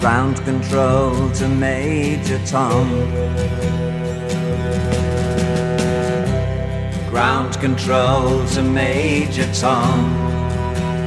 [0.00, 2.88] Ground control to Major Tom.
[7.10, 10.30] Ground control to Major Tom.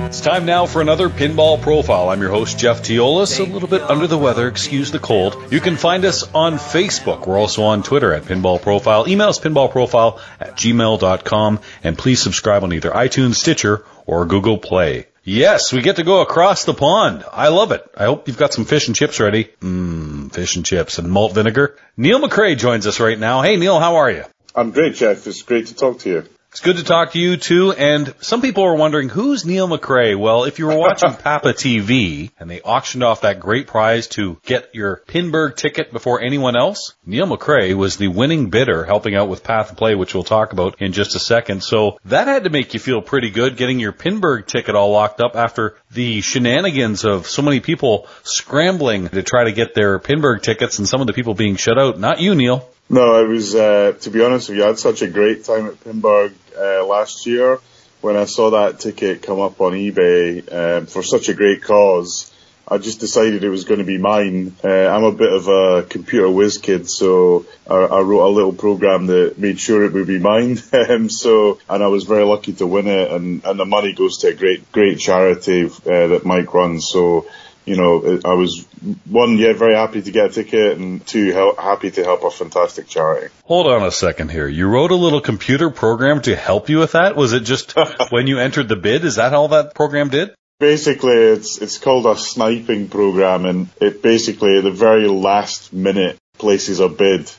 [0.06, 2.10] It's time now for another Pinball Profile.
[2.10, 3.40] I'm your host, Jeff Teolis.
[3.40, 5.52] A little bit under the weather, excuse the cold.
[5.52, 7.26] You can find us on Facebook.
[7.26, 9.10] We're also on Twitter at Pinball Profile.
[9.10, 11.60] Email us pinballprofile at gmail.com.
[11.84, 15.08] And please subscribe on either iTunes, Stitcher, or Google Play.
[15.26, 17.24] Yes, we get to go across the pond.
[17.32, 17.90] I love it.
[17.96, 19.46] I hope you've got some fish and chips ready.
[19.62, 21.78] Mmm, fish and chips and malt vinegar.
[21.96, 23.42] Neil McRae joins us right now.
[23.42, 24.26] Hey, Neil, how are you?
[24.54, 25.26] I'm great, Jeff.
[25.26, 26.26] It's great to talk to you.
[26.54, 27.72] It's good to talk to you too.
[27.72, 30.16] And some people are wondering who's Neil McRae.
[30.16, 34.38] Well, if you were watching Papa TV and they auctioned off that great prize to
[34.46, 39.30] get your Pinburgh ticket before anyone else, Neil McRae was the winning bidder helping out
[39.30, 41.64] with Path of Play, which we'll talk about in just a second.
[41.64, 45.22] So that had to make you feel pretty good getting your Pinburgh ticket all locked
[45.22, 50.44] up after the shenanigans of so many people scrambling to try to get their Pinburgh
[50.44, 52.00] tickets and some of the people being shut out.
[52.00, 52.70] Not you, Neil.
[52.94, 55.66] No, I was, uh, to be honest with you, I had such a great time
[55.66, 57.60] at Pinburgh uh, last year
[58.02, 62.32] when I saw that ticket come up on eBay um, for such a great cause.
[62.68, 64.56] I just decided it was going to be mine.
[64.64, 68.54] Uh, I'm a bit of a computer whiz kid, so I, I, wrote a little
[68.54, 70.60] program that made sure it would be mine.
[70.74, 74.20] um, so, and I was very lucky to win it, and, and the money goes
[74.20, 76.90] to a great, great charity uh, that Mike runs.
[76.90, 77.26] So
[77.66, 78.66] you know, I was
[79.06, 82.32] one, yeah, very happy to get a ticket, and two, help, happy to help a
[82.32, 83.34] fantastic charity.
[83.46, 84.48] Hold on a second here.
[84.48, 87.16] You wrote a little computer program to help you with that?
[87.16, 87.74] Was it just
[88.10, 89.06] when you entered the bid?
[89.06, 90.34] Is that all that program did?
[90.60, 96.18] Basically, it's it's called a sniping program, and it basically at the very last minute
[96.38, 97.32] places a bid.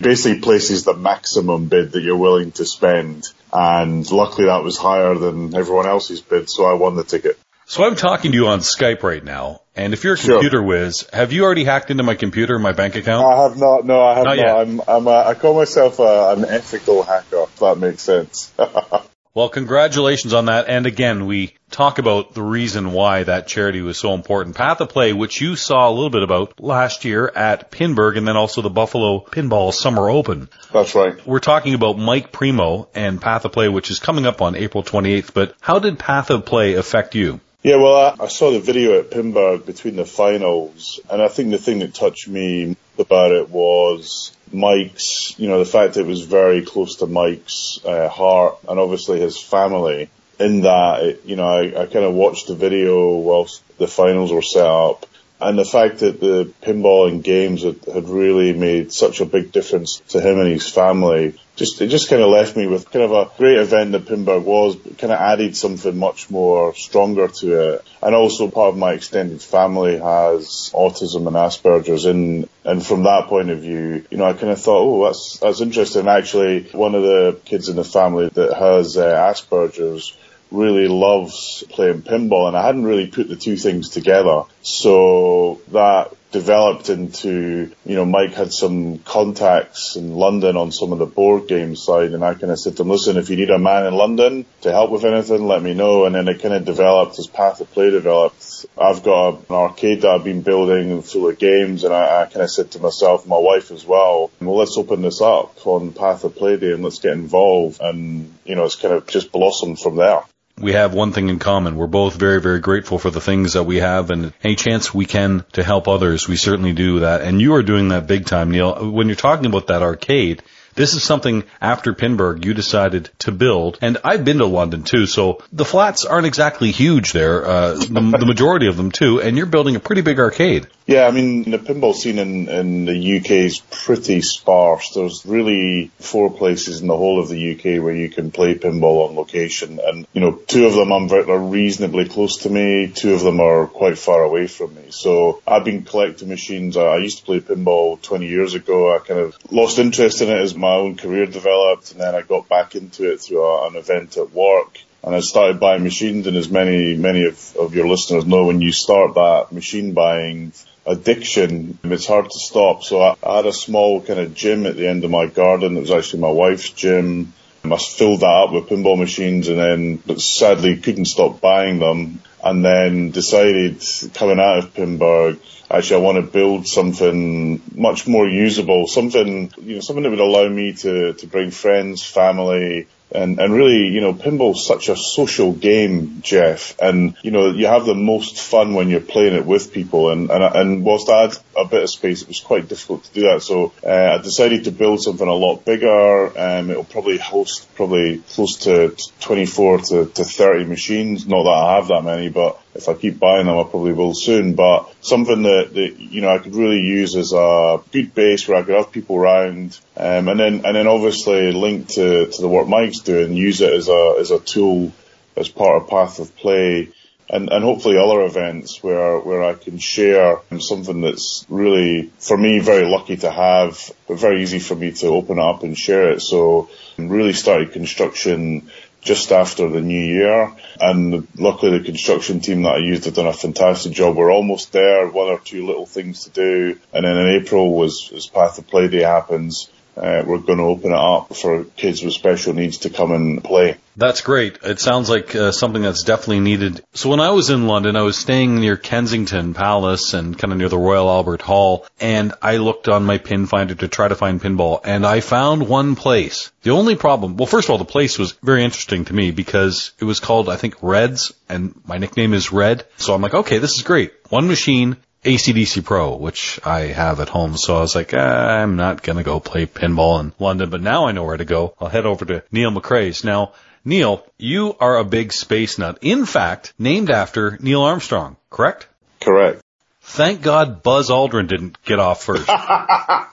[0.00, 5.14] Basically places the maximum bid that you're willing to spend, and luckily that was higher
[5.14, 7.38] than everyone else's bid, so I won the ticket.
[7.70, 10.62] So I'm talking to you on Skype right now, and if you're a computer sure.
[10.64, 13.24] whiz, have you already hacked into my computer, and my bank account?
[13.24, 13.86] I have not.
[13.86, 14.36] No, I have not.
[14.38, 14.58] not.
[14.58, 17.44] I'm, I'm a, I call myself a, an ethical hacker.
[17.44, 18.52] If that makes sense.
[19.34, 20.68] well, congratulations on that.
[20.68, 24.56] And again, we talk about the reason why that charity was so important.
[24.56, 28.26] Path of Play, which you saw a little bit about last year at Pinburgh, and
[28.26, 30.48] then also the Buffalo Pinball Summer Open.
[30.72, 31.24] That's right.
[31.24, 34.82] We're talking about Mike Primo and Path of Play, which is coming up on April
[34.82, 35.32] 28th.
[35.32, 37.38] But how did Path of Play affect you?
[37.62, 41.50] Yeah, well, I, I, saw the video at Pinburgh between the finals, and I think
[41.50, 46.06] the thing that touched me about it was Mike's, you know, the fact that it
[46.06, 50.08] was very close to Mike's uh, heart and obviously his family.
[50.38, 54.32] In that, it, you know, I, I kind of watched the video whilst the finals
[54.32, 55.04] were set up,
[55.40, 59.52] and the fact that the pinball and games had, had really made such a big
[59.52, 63.04] difference to him and his family just it just kind of left me with kind
[63.04, 67.28] of a great event that Pinburgh was, but kind of added something much more stronger
[67.28, 67.84] to it.
[68.02, 73.26] And also part of my extended family has autism and Asperger's and and from that
[73.26, 76.08] point of view, you know, I kind of thought, oh, that's that's interesting.
[76.08, 80.16] Actually, one of the kids in the family that has uh, Asperger's
[80.50, 84.42] really loves playing pinball and I hadn't really put the two things together.
[84.62, 90.98] So that developed into, you know, Mike had some contacts in London on some of
[90.98, 93.50] the board game side and I kind of said to him, listen, if you need
[93.50, 96.04] a man in London to help with anything, let me know.
[96.04, 98.66] And then it kind of developed as Path of Play developed.
[98.80, 102.42] I've got an arcade that I've been building full of games and I, I kind
[102.42, 106.24] of said to myself, my wife as well, well, let's open this up on Path
[106.24, 107.80] of Play Day and let's get involved.
[107.80, 110.22] And, you know, it's kind of just blossomed from there
[110.60, 111.76] we have one thing in common.
[111.76, 115.06] We're both very, very grateful for the things that we have and any chance we
[115.06, 117.22] can to help others, we certainly do that.
[117.22, 118.90] And you are doing that big time, Neil.
[118.90, 120.42] When you're talking about that arcade,
[120.74, 125.06] this is something after Pinburgh you decided to build, and I've been to London too,
[125.06, 129.36] so the flats aren't exactly huge there, uh, the, the, majority of them too, and
[129.36, 130.68] you're building a pretty big arcade.
[130.90, 134.90] Yeah, I mean, the pinball scene in, in the UK is pretty sparse.
[134.92, 139.08] There's really four places in the whole of the UK where you can play pinball
[139.08, 143.20] on location, and, you know, two of them are reasonably close to me, two of
[143.20, 144.86] them are quite far away from me.
[144.90, 146.76] So I've been collecting machines.
[146.76, 148.92] I used to play pinball 20 years ago.
[148.92, 152.22] I kind of lost interest in it as my own career developed, and then I
[152.22, 154.80] got back into it through a, an event at work.
[155.04, 158.60] And I started buying machines, and as many many of, of your listeners know, when
[158.60, 160.52] you start that machine buying
[160.86, 162.82] addiction, it's hard to stop.
[162.82, 165.76] So I, I had a small kind of gym at the end of my garden.
[165.76, 167.32] It was actually my wife's gym.
[167.62, 172.22] I filled that up with pinball machines and then, but sadly couldn't stop buying them.
[172.42, 173.82] And then decided
[174.14, 175.38] coming out of Pinburgh,
[175.70, 180.20] actually I want to build something much more usable, something, you know, something that would
[180.20, 184.96] allow me to, to bring friends, family, And, and really, you know, pinball's such a
[184.96, 186.78] social game, Jeff.
[186.80, 190.10] And, you know, you have the most fun when you're playing it with people.
[190.10, 193.12] And, and, and whilst I had a bit of space, it was quite difficult to
[193.12, 193.42] do that.
[193.42, 196.38] So, uh, I decided to build something a lot bigger.
[196.38, 201.26] Um, it'll probably host probably close to 24 to, to 30 machines.
[201.26, 204.14] Not that I have that many, but if I keep buying them, I probably will
[204.14, 204.54] soon.
[204.54, 208.58] But something that, that you know I could really use as a good base where
[208.58, 212.48] I could have people around, um, and then and then obviously link to, to the
[212.48, 214.92] work Mike's doing, use it as a as a tool
[215.36, 216.88] as part of Path of Play.
[217.32, 222.58] And, and hopefully other events where, where I can share something that's really, for me,
[222.58, 226.22] very lucky to have, but very easy for me to open up and share it.
[226.22, 226.68] So
[226.98, 228.68] really started construction
[229.00, 230.52] just after the new year.
[230.80, 234.16] And luckily the construction team that I used have done a fantastic job.
[234.16, 236.78] We're almost there, one or two little things to do.
[236.92, 240.64] And then in April was, as Path of Play Day happens, uh, we're going to
[240.64, 243.76] open it up for kids with special needs to come and play.
[243.96, 244.58] That's great.
[244.62, 246.82] It sounds like uh, something that's definitely needed.
[246.94, 250.58] So when I was in London, I was staying near Kensington Palace and kind of
[250.58, 254.14] near the Royal Albert Hall, and I looked on my pin finder to try to
[254.14, 256.50] find pinball, and I found one place.
[256.62, 259.92] The only problem, well, first of all, the place was very interesting to me because
[259.98, 262.84] it was called, I think, Reds, and my nickname is Red.
[262.96, 264.12] So I'm like, okay, this is great.
[264.28, 267.56] One machine, ACDC Pro, which I have at home.
[267.56, 270.80] So I was like, ah, I'm not going to go play pinball in London, but
[270.80, 271.74] now I know where to go.
[271.80, 273.22] I'll head over to Neil McRae's.
[273.22, 273.52] Now,
[273.84, 275.98] Neil, you are a big space nut.
[276.00, 278.86] In fact, named after Neil Armstrong, correct?
[279.20, 279.62] Correct.
[280.02, 282.46] Thank God Buzz Aldrin didn't get off first.
[282.46, 283.30] but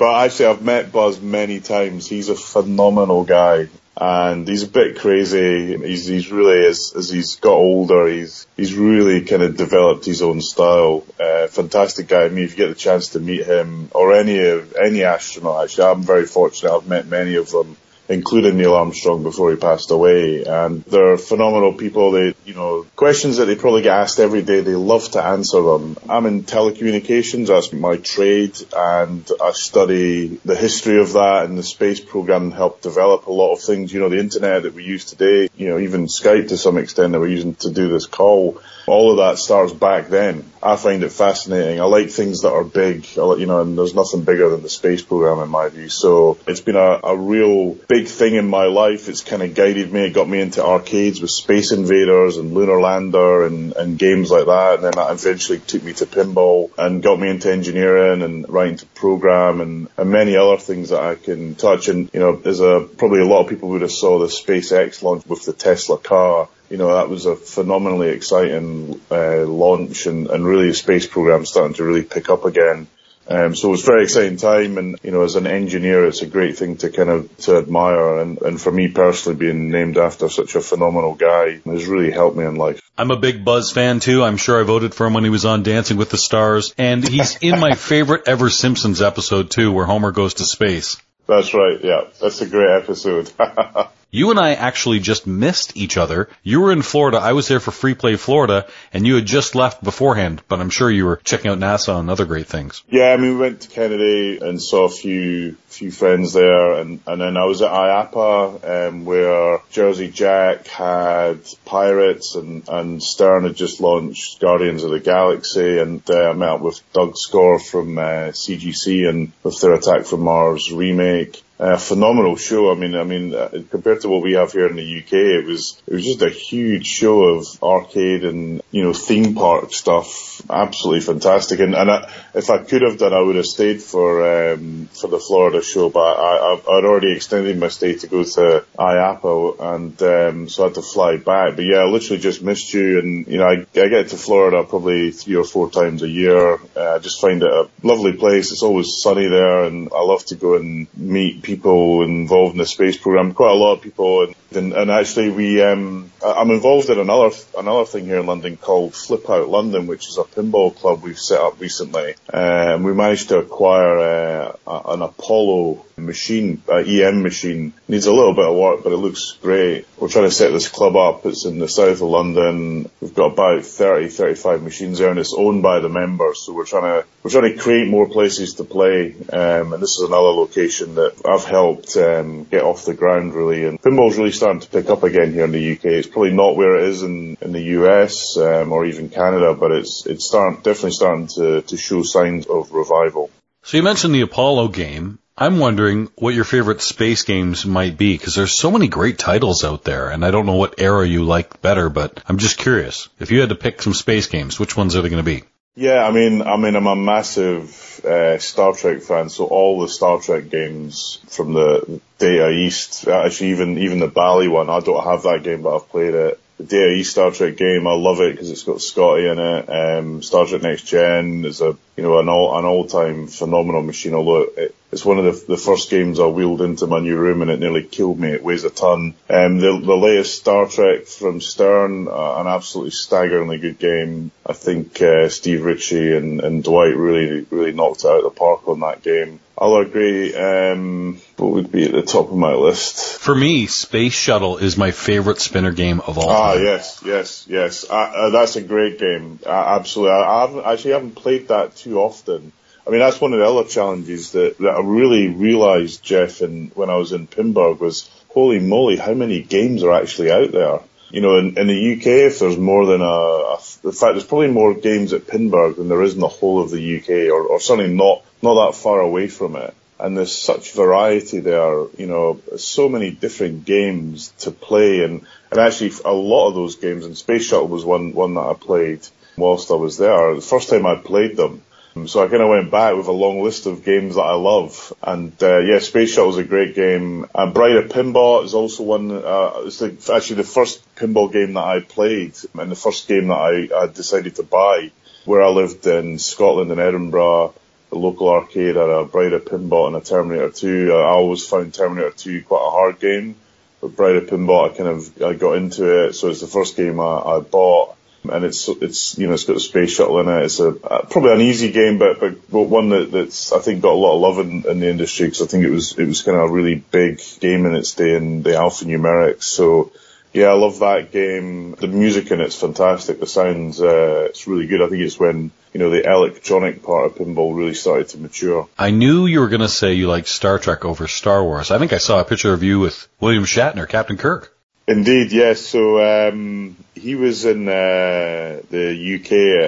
[0.00, 2.08] actually, I've met Buzz many times.
[2.08, 3.68] He's a phenomenal guy.
[3.96, 5.76] And he's a bit crazy.
[5.78, 10.20] He's, he's really, as, as he's got older, he's, he's really kind of developed his
[10.20, 11.04] own style.
[11.20, 12.24] Uh, fantastic guy.
[12.24, 15.64] I mean, if you get the chance to meet him or any of, any astronaut,
[15.64, 16.74] actually, I'm very fortunate.
[16.74, 17.76] I've met many of them
[18.08, 20.44] including Neil Armstrong before he passed away.
[20.44, 22.12] And they're phenomenal people.
[22.12, 25.62] They, you know, questions that they probably get asked every day, they love to answer
[25.62, 25.96] them.
[26.08, 31.62] I'm in telecommunications, that's my trade, and I study the history of that and the
[31.62, 35.04] space program helped develop a lot of things, you know, the internet that we use
[35.04, 38.60] today, you know, even Skype to some extent that we're using to do this call.
[38.86, 40.44] All of that starts back then.
[40.62, 41.80] I find it fascinating.
[41.80, 45.02] I like things that are big, you know, and there's nothing bigger than the space
[45.02, 45.88] program in my view.
[45.88, 49.08] So it's been a, a real big thing in my life.
[49.08, 50.06] It's kind of guided me.
[50.06, 54.46] It got me into arcades with Space Invaders and Lunar Lander and, and games like
[54.46, 54.74] that.
[54.74, 58.78] And then that eventually took me to pinball and got me into engineering and writing
[58.78, 61.86] to program and, and many other things that I can touch.
[61.86, 65.00] And, you know, there's a, probably a lot of people would have saw the SpaceX
[65.04, 70.28] launch with the Tesla car you know, that was a phenomenally exciting uh, launch and,
[70.28, 72.88] and really the space program starting to really pick up again.
[73.26, 76.22] Um, so it was a very exciting time and, you know, as an engineer, it's
[76.22, 78.18] a great thing to kind of, to admire.
[78.18, 82.36] And, and for me personally, being named after such a phenomenal guy has really helped
[82.36, 82.80] me in life.
[82.98, 84.22] I'm a big Buzz fan too.
[84.22, 86.74] I'm sure I voted for him when he was on Dancing with the Stars.
[86.76, 90.98] And he's in my favorite ever Simpsons episode too, where Homer goes to space.
[91.26, 91.82] That's right.
[91.82, 92.02] Yeah.
[92.20, 93.30] That's a great episode.
[94.14, 96.28] You and I actually just missed each other.
[96.44, 97.18] You were in Florida.
[97.18, 100.70] I was there for Free Play Florida, and you had just left beforehand, but I'm
[100.70, 102.84] sure you were checking out NASA and other great things.
[102.88, 107.00] Yeah, I mean, we went to Kennedy and saw a few few friends there, and,
[107.08, 113.42] and then I was at IAAPA, um, where Jersey Jack had Pirates, and, and Stern
[113.42, 117.98] had just launched Guardians of the Galaxy, and uh, I met with Doug Score from
[117.98, 122.70] uh, CGC and with their Attack from Mars remake a phenomenal show.
[122.70, 125.46] I mean, I mean, uh, compared to what we have here in the UK, it
[125.46, 130.42] was it was just a huge show of arcade and you know theme park stuff.
[130.50, 131.60] Absolutely fantastic.
[131.60, 135.06] And and I, if I could have done, I would have stayed for um, for
[135.06, 139.60] the Florida show, but I, I would already extended my stay to go to IAAPA,
[139.74, 141.54] and um, so I had to fly back.
[141.54, 142.98] But yeah, I literally just missed you.
[142.98, 146.54] And you know, I, I get to Florida probably three or four times a year.
[146.76, 148.50] Uh, I just find it a lovely place.
[148.50, 152.66] It's always sunny there, and I love to go and meet people involved in the
[152.66, 153.34] space program.
[153.34, 157.34] Quite a lot of people, and and, and actually we um, I'm involved in another
[157.56, 161.18] another thing here in London called Flip Out London, which is a pinball club we've
[161.18, 162.14] set up recently.
[162.32, 163.98] Um, we managed to acquire
[164.66, 167.72] uh, an Apollo machine, an EM machine.
[167.88, 169.86] Needs a little bit of work, but it looks great.
[169.98, 171.26] We're trying to set this club up.
[171.26, 172.90] It's in the south of London.
[173.00, 176.40] We've got about 30, 35 machines there, and it's owned by the members.
[176.40, 179.14] So we're trying to we're trying to create more places to play.
[179.32, 183.64] Um, and this is another location that I've helped um, get off the ground really.
[183.64, 185.84] And pinball's really starting to pick up again here in the UK.
[185.86, 189.72] It's probably not where it is in, in the US um, or even Canada, but
[189.72, 193.30] it's it's starting definitely starting to, to show signs of revival.
[193.62, 195.18] So you mentioned the Apollo game.
[195.36, 199.64] I'm wondering what your favorite space games might be because there's so many great titles
[199.64, 203.08] out there, and I don't know what era you like better, but I'm just curious.
[203.18, 205.42] If you had to pick some space games, which ones are they going to be?
[205.76, 209.88] Yeah, I mean, I mean, I'm a massive uh, Star Trek fan, so all the
[209.88, 215.02] Star Trek games from the Data East, actually even even the Bally one, I don't
[215.02, 217.86] have that game, but I've played it the East Star Trek game.
[217.86, 219.68] I love it because it's got Scotty in it.
[219.68, 223.82] Um, Star Trek Next Gen is a you know an all an all time phenomenal
[223.82, 224.14] machine.
[224.14, 227.42] Although it, it's one of the the first games I wheeled into my new room
[227.42, 228.30] and it nearly killed me.
[228.30, 229.14] It weighs a ton.
[229.28, 234.30] Um, the the latest Star Trek from Stern, uh, an absolutely staggeringly good game.
[234.46, 238.30] I think uh, Steve Ritchie and, and Dwight really really knocked it out of the
[238.30, 239.40] park on that game.
[239.56, 240.34] I'll agree.
[240.34, 243.20] Um, what would be at the top of my list?
[243.20, 246.58] For me, Space Shuttle is my favorite spinner game of all ah, time.
[246.58, 247.84] Ah, yes, yes, yes.
[247.88, 249.38] Uh, uh, that's a great game.
[249.46, 250.12] Uh, absolutely.
[250.12, 252.52] I, I haven't, actually haven't played that too often.
[252.86, 256.70] I mean, that's one of the other challenges that, that I really realised, Jeff, and
[256.74, 260.80] when I was in Pinburgh was, holy moly, how many games are actually out there?
[261.10, 264.24] You know, in, in the UK, if there's more than a, a, in fact, there's
[264.24, 267.42] probably more games at Pinburgh than there is in the whole of the UK, or,
[267.46, 269.74] or certainly not, not that far away from it.
[269.98, 275.60] And there's such variety there, you know, so many different games to play, and, and
[275.60, 279.06] actually a lot of those games, and Space Shuttle was one, one that I played
[279.36, 280.34] whilst I was there.
[280.34, 281.62] The first time I played them,
[282.06, 284.92] so I kind of went back with a long list of games that I love.
[285.00, 287.26] And uh, yeah, Space Shuttle is a great game.
[287.32, 289.12] Uh, Bride of Pinball is also one.
[289.12, 293.28] Uh, it's the, actually the first pinball game that I played and the first game
[293.28, 294.90] that I, I decided to buy.
[295.24, 297.54] Where I lived in Scotland in Edinburgh,
[297.88, 300.92] the local arcade had a Bride of Pinball and a Terminator 2.
[300.92, 303.36] I always found Terminator 2 quite a hard game.
[303.80, 306.14] But Bride of Pinball, I kind of I got into it.
[306.14, 307.96] So it's the first game I, I bought
[308.30, 310.44] and it's it's you know it's got a space shuttle in it.
[310.44, 313.82] It's a uh, probably an easy game, but but, but one that, that's I think
[313.82, 316.06] got a lot of love in, in the industry because I think it was it
[316.06, 319.44] was kind of a really big game in its day in the alphanumerics.
[319.44, 319.92] So
[320.32, 321.76] yeah, I love that game.
[321.76, 323.20] The music in it's fantastic.
[323.20, 324.82] The sounds uh, it's really good.
[324.82, 328.68] I think it's when you know the electronic part of pinball really started to mature.
[328.78, 331.70] I knew you were going to say you liked Star Trek over Star Wars.
[331.70, 334.53] I think I saw a picture of you with William Shatner, Captain Kirk.
[334.86, 335.60] Indeed, yes.
[335.62, 339.18] So um, he was in uh, the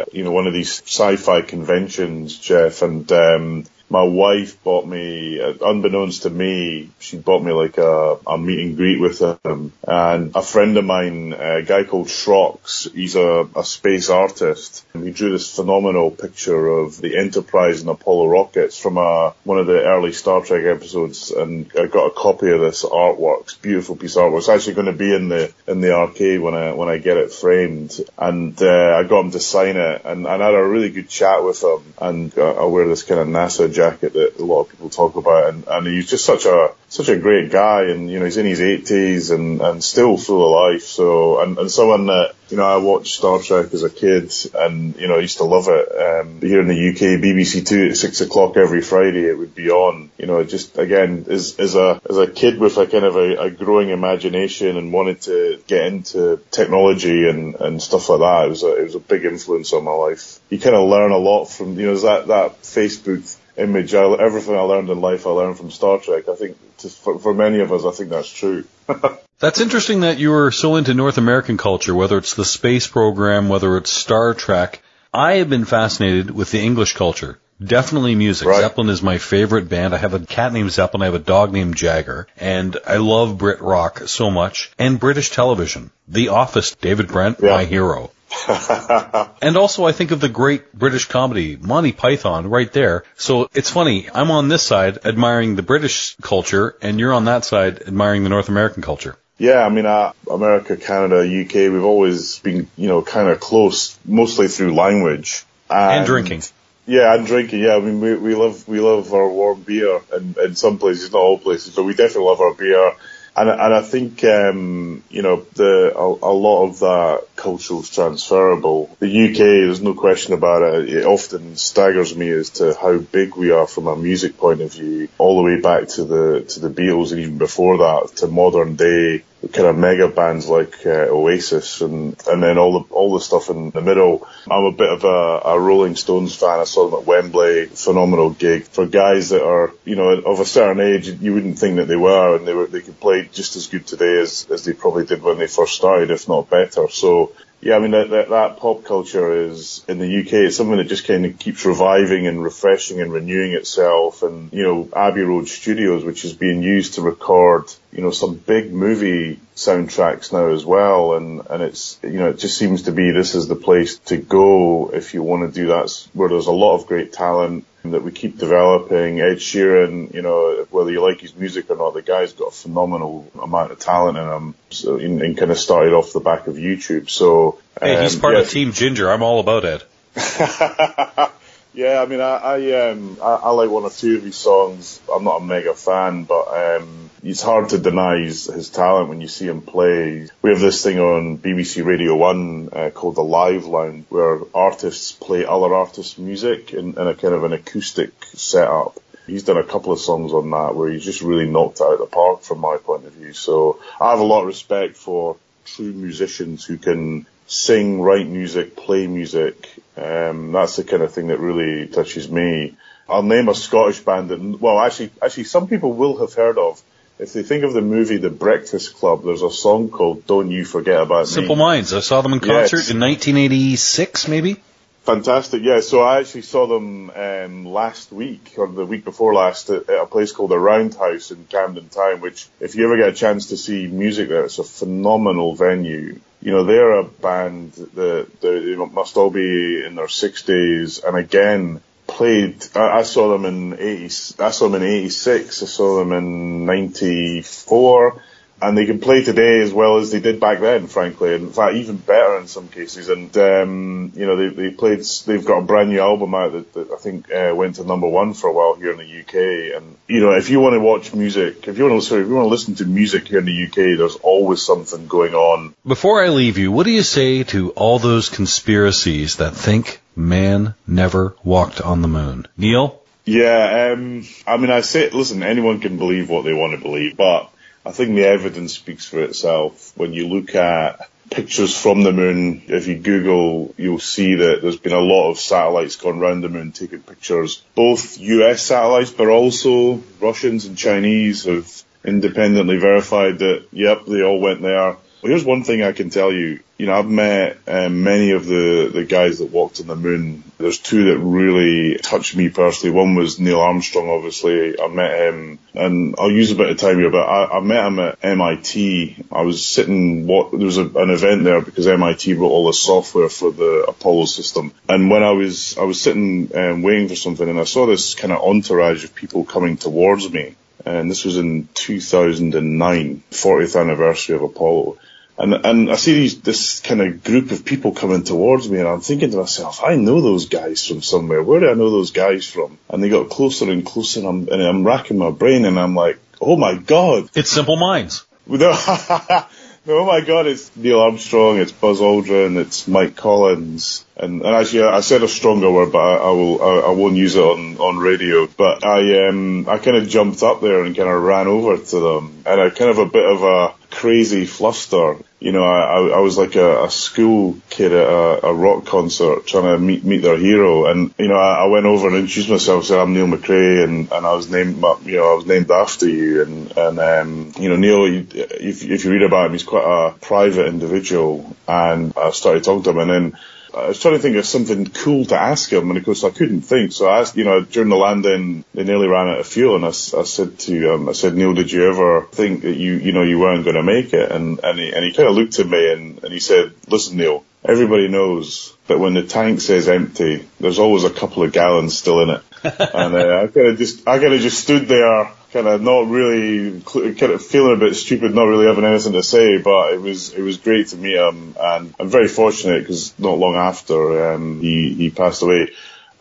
[0.07, 5.41] UK, you know, one of these sci-fi conventions, Jeff, and um, my wife bought me,
[5.41, 9.73] uh, unbeknownst to me, she bought me like a, a meet and greet with him.
[9.87, 14.85] And a friend of mine, a guy called Shrox, he's a, a space artist.
[14.95, 19.59] And he drew this phenomenal picture of the Enterprise and Apollo rockets from a, one
[19.59, 21.31] of the early Star Trek episodes.
[21.31, 23.43] And I got a copy of this artwork.
[23.43, 24.39] It's beautiful piece of artwork.
[24.39, 27.19] It's actually going to be in the, in the arcade when I, when I get
[27.19, 28.01] it framed.
[28.19, 31.09] And, uh, I got him to sign it and, and I had a really good
[31.09, 31.95] chat with him.
[32.01, 35.17] And uh, I wear this kind of NASA jacket that a lot of people talk
[35.17, 38.37] about, and, and he's just such a such a great guy, and you know he's
[38.37, 40.85] in his 80s and and still full of life.
[40.85, 44.97] So and and someone that you know I watched Star Trek as a kid, and
[44.97, 45.87] you know I used to love it.
[46.07, 49.71] Um, here in the UK, BBC Two at six o'clock every Friday it would be
[49.71, 50.11] on.
[50.19, 53.37] You know, just again as as a as a kid with a kind of a,
[53.43, 58.47] a growing imagination and wanted to get into technology and and stuff like that.
[58.47, 60.41] It was a it was a big influence on my life.
[60.51, 63.95] You kind of learn a lot from you know that that Facebook image.
[63.95, 66.29] I, everything I learned in life, I learned from Star Trek.
[66.29, 68.65] I think to, for, for many of us, I think that's true.
[69.39, 73.51] That's interesting that you were so into North American culture, whether it's the space program,
[73.51, 74.81] whether it's Star Trek.
[75.13, 77.39] I have been fascinated with the English culture.
[77.63, 78.49] Definitely music.
[78.49, 78.61] Right.
[78.61, 79.95] Zeppelin is my favorite band.
[79.95, 81.03] I have a cat named Zeppelin.
[81.03, 82.27] I have a dog named Jagger.
[82.39, 84.73] And I love Brit rock so much.
[84.79, 85.91] And British television.
[86.09, 87.51] The Office, David Brent, Yeah.
[87.51, 88.11] my hero.
[89.43, 93.05] And also I think of the great British comedy, Monty Python, right there.
[93.17, 97.45] So it's funny, I'm on this side admiring the British culture, and you're on that
[97.45, 99.17] side admiring the North American culture.
[99.39, 103.99] Yeah, I mean, uh, America, Canada, UK, we've always been, you know, kind of close,
[104.05, 105.45] mostly through language.
[105.69, 106.43] And drinking.
[106.87, 107.61] Yeah, and drinking.
[107.61, 111.13] Yeah, I mean, we, we love we love our warm beer, and in some places,
[111.13, 112.93] not all places, but we definitely love our beer.
[113.37, 117.91] And and I think um, you know the a, a lot of that culture is
[117.91, 118.97] transferable.
[118.99, 120.89] The UK, there's no question about it.
[120.89, 124.73] It often staggers me as to how big we are from a music point of
[124.73, 128.27] view, all the way back to the to the Beatles and even before that to
[128.27, 129.23] modern day
[129.53, 133.51] kind of mega bands like uh, Oasis and and then all the all the stuff
[133.51, 134.27] in the middle.
[134.51, 136.61] I'm a bit of a, a Rolling Stones fan.
[136.61, 140.45] I saw them at Wembley, phenomenal gig for guys that are you know of a
[140.45, 141.09] certain age.
[141.09, 143.87] You wouldn't think that they were, and they were they could play just as good
[143.87, 146.89] today as as they probably did when they first started, if not better.
[146.89, 150.33] So Yeah, I mean that, that that pop culture is in the UK.
[150.35, 154.23] It's something that just kind of keeps reviving and refreshing and renewing itself.
[154.23, 157.65] And you know, Abbey Road Studios, which is being used to record,
[157.97, 161.15] you know, some big movie soundtracks now as well.
[161.15, 164.19] And and it's you know, it just seems to be this is the place to
[164.19, 166.09] go if you want to do that.
[166.13, 169.21] Where there's a lot of great talent that we keep developing.
[169.21, 172.51] Ed Sheeran, you know, whether you like his music or not, the guy's got a
[172.51, 174.55] phenomenal amount of talent in him.
[174.71, 177.09] So, and, and kind of started off the back of YouTube.
[177.09, 178.41] So, Hey, he's um, part yeah.
[178.41, 179.11] of Team Ginger.
[179.11, 179.85] I'm all about it.
[181.77, 184.99] yeah, I mean, I I, um, I I like one or two of his songs.
[185.13, 189.21] I'm not a mega fan, but um, it's hard to deny his, his talent when
[189.21, 190.27] you see him play.
[190.41, 195.13] We have this thing on BBC Radio One uh, called the Live Lounge, where artists
[195.13, 198.99] play other artists' music in, in a kind of an acoustic setup.
[199.27, 201.99] He's done a couple of songs on that where he's just really knocked out of
[201.99, 203.35] the park from my point of view.
[203.35, 208.77] So I have a lot of respect for true musicians who can sing, write music,
[208.77, 209.69] play music.
[209.97, 212.77] Um, that's the kind of thing that really touches me.
[213.09, 216.83] I'll name a Scottish band that, well, actually, actually, some people will have heard of.
[217.19, 220.67] If they think of the movie The Breakfast Club, there's a song called "Don't You
[220.67, 221.95] Forget About Simple Me." Simple Minds.
[221.95, 222.71] I saw them in Yes.
[222.71, 224.57] concert in 1986, maybe.
[225.05, 225.81] Fantastic, yeah.
[225.81, 230.03] So I actually saw them um, last week or the week before last at, at
[230.03, 232.21] a place called the Roundhouse in Camden Town.
[232.21, 236.21] Which, if you ever get a chance to see music there, it's a phenomenal venue.
[236.47, 241.81] You know, they're a band that they must all be in their sixties, and again
[242.07, 242.65] played.
[242.73, 244.05] I, I saw them in eighty.
[244.39, 245.65] I saw them in eighty six.
[245.65, 248.23] I saw them in ninety four
[248.61, 251.35] and they can play today as well as they did back then, frankly.
[251.35, 253.09] and In fact, even better in some cases.
[253.09, 255.01] And um, you know, they they played.
[255.27, 258.09] They've got a brand new album out that, that I think uh, went to number
[258.09, 259.77] one for a while here in the UK.
[259.77, 262.29] And you know, if you want to watch music, if you want to sorry, if
[262.29, 265.75] you want to listen to music here in the UK, there's always something going on.
[265.87, 270.75] Before I leave you, what do you say to all those conspiracies that think man
[270.87, 272.47] never walked on the moon?
[272.57, 273.03] Neil?
[273.27, 277.17] Yeah, um, I mean, I say, listen, anyone can believe what they want to believe,
[277.17, 277.51] but
[277.87, 279.93] I think the evidence speaks for itself.
[279.97, 284.77] When you look at pictures from the moon, if you Google, you'll see that there's
[284.77, 287.63] been a lot of satellites gone round the moon taking pictures.
[287.77, 291.71] Both US satellites, but also Russians and Chinese have
[292.05, 294.97] independently verified that, yep, they all went there.
[295.27, 296.61] Well, here's one thing I can tell you.
[296.79, 300.45] You know, I've met um, many of the, the guys that walked on the moon.
[300.57, 302.95] There's two that really touched me personally.
[302.95, 304.81] One was Neil Armstrong, obviously.
[304.81, 307.87] I met him, and I'll use a bit of time here, but I, I met
[307.87, 309.25] him at MIT.
[309.33, 312.73] I was sitting, what, there was a, an event there because MIT wrote all the
[312.73, 314.73] software for the Apollo system.
[314.89, 318.15] And when I was, I was sitting um, waiting for something, and I saw this
[318.15, 320.55] kind of entourage of people coming towards me.
[320.85, 324.99] And this was in 2009, 40th anniversary of Apollo.
[325.39, 328.89] And and I see these this kind of group of people coming towards me, and
[328.89, 331.43] I'm thinking to myself, I know those guys from somewhere.
[331.43, 332.79] Where do I know those guys from?
[332.89, 335.95] And they got closer and closer, and I'm, and I'm racking my brain, and I'm
[335.95, 338.25] like, oh my god, It's Simple Minds.
[338.47, 338.73] no, no,
[339.89, 344.85] oh my god, it's Neil Armstrong, it's Buzz Aldrin, it's Mike Collins, and, and actually
[344.85, 347.77] I said a stronger word, but I, I will, I, I won't use it on,
[347.77, 348.47] on radio.
[348.47, 352.01] But I, um, I kind of jumped up there and kind of ran over to
[352.01, 355.17] them, and I kind of a bit of a crazy fluster.
[355.39, 359.47] You know, I, I, was like a, a school kid at a, a rock concert
[359.47, 362.49] trying to meet meet their hero, and you know, I, I went over and introduced
[362.49, 365.71] myself, said I'm Neil McRae, and, and I was named, you know, I was named
[365.71, 369.53] after you, and and um, you know, Neil, you- if if you read about him,
[369.53, 373.39] he's quite a private individual, and I started talking to him, and then.
[373.77, 376.31] I was trying to think of something cool to ask him, and of course I
[376.31, 376.93] couldn't think.
[376.93, 379.85] So I asked, you know, during the landing, they nearly ran out of fuel, and
[379.85, 382.95] I, s- I said to, um, I said, Neil, did you ever think that you,
[382.95, 384.33] you know, you weren't going to make it?
[384.33, 387.17] And and he and he kind of looked at me and and he said, listen,
[387.19, 391.97] Neil, everybody knows that when the tank says empty, there's always a couple of gallons
[391.99, 392.43] still in it.
[392.63, 396.07] and uh, I kind of just, I kind of just stood there, kind of not
[396.09, 399.57] really, kind of feeling a bit stupid, not really having anything to say.
[399.57, 403.39] But it was, it was great to meet him, and I'm very fortunate because not
[403.39, 405.71] long after um, he he passed away.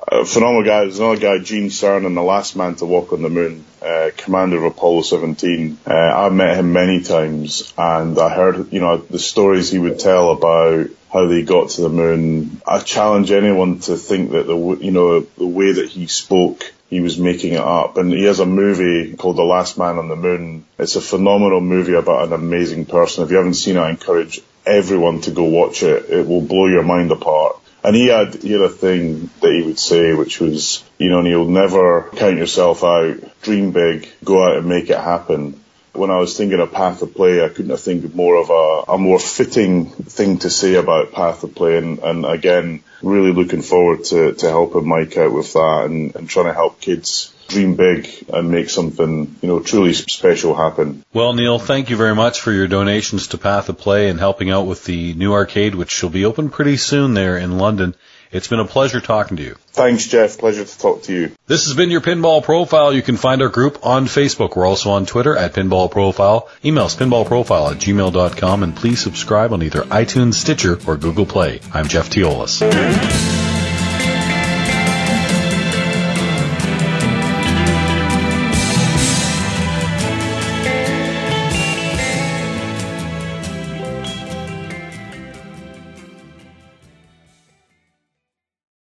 [0.07, 0.81] A phenomenal guy.
[0.81, 4.57] There's another guy, Gene Cernan, the last man to walk on the moon, uh, commander
[4.57, 5.79] of Apollo 17.
[5.85, 9.97] Uh, I've met him many times, and I heard, you know, the stories he would
[9.97, 12.61] tell about how they got to the moon.
[12.67, 17.01] I challenge anyone to think that the, you know, the way that he spoke, he
[17.01, 17.97] was making it up.
[17.97, 20.65] And he has a movie called The Last Man on the Moon.
[20.79, 23.23] It's a phenomenal movie about an amazing person.
[23.23, 26.09] If you haven't seen it, I encourage everyone to go watch it.
[26.09, 27.57] It will blow your mind apart.
[27.83, 31.21] And he had he had a thing that he would say, which was, you know,
[31.21, 33.17] Neil, never count yourself out.
[33.41, 35.61] Dream big, go out and make it happen.
[35.95, 38.93] When I was thinking of Path of Play, I couldn't think of more of a,
[38.93, 41.77] a more fitting thing to say about Path of Play.
[41.77, 46.29] And, and again, really looking forward to, to helping Mike out with that and, and
[46.29, 51.03] trying to help kids dream big and make something, you know, truly special happen.
[51.13, 54.49] Well, Neil, thank you very much for your donations to Path of Play and helping
[54.49, 57.95] out with the new arcade, which will be open pretty soon there in London.
[58.35, 59.55] It's been a pleasure talking to you.
[59.67, 60.37] Thanks, Jeff.
[60.37, 61.31] Pleasure to talk to you.
[61.47, 62.91] This has been your Pinball Profile.
[62.91, 64.57] You can find our group on Facebook.
[64.57, 66.49] We're also on Twitter at Pinball Profile.
[66.65, 71.61] Email us pinballprofile at gmail.com and please subscribe on either iTunes, Stitcher, or Google Play.
[71.73, 72.61] I'm Jeff Teolis.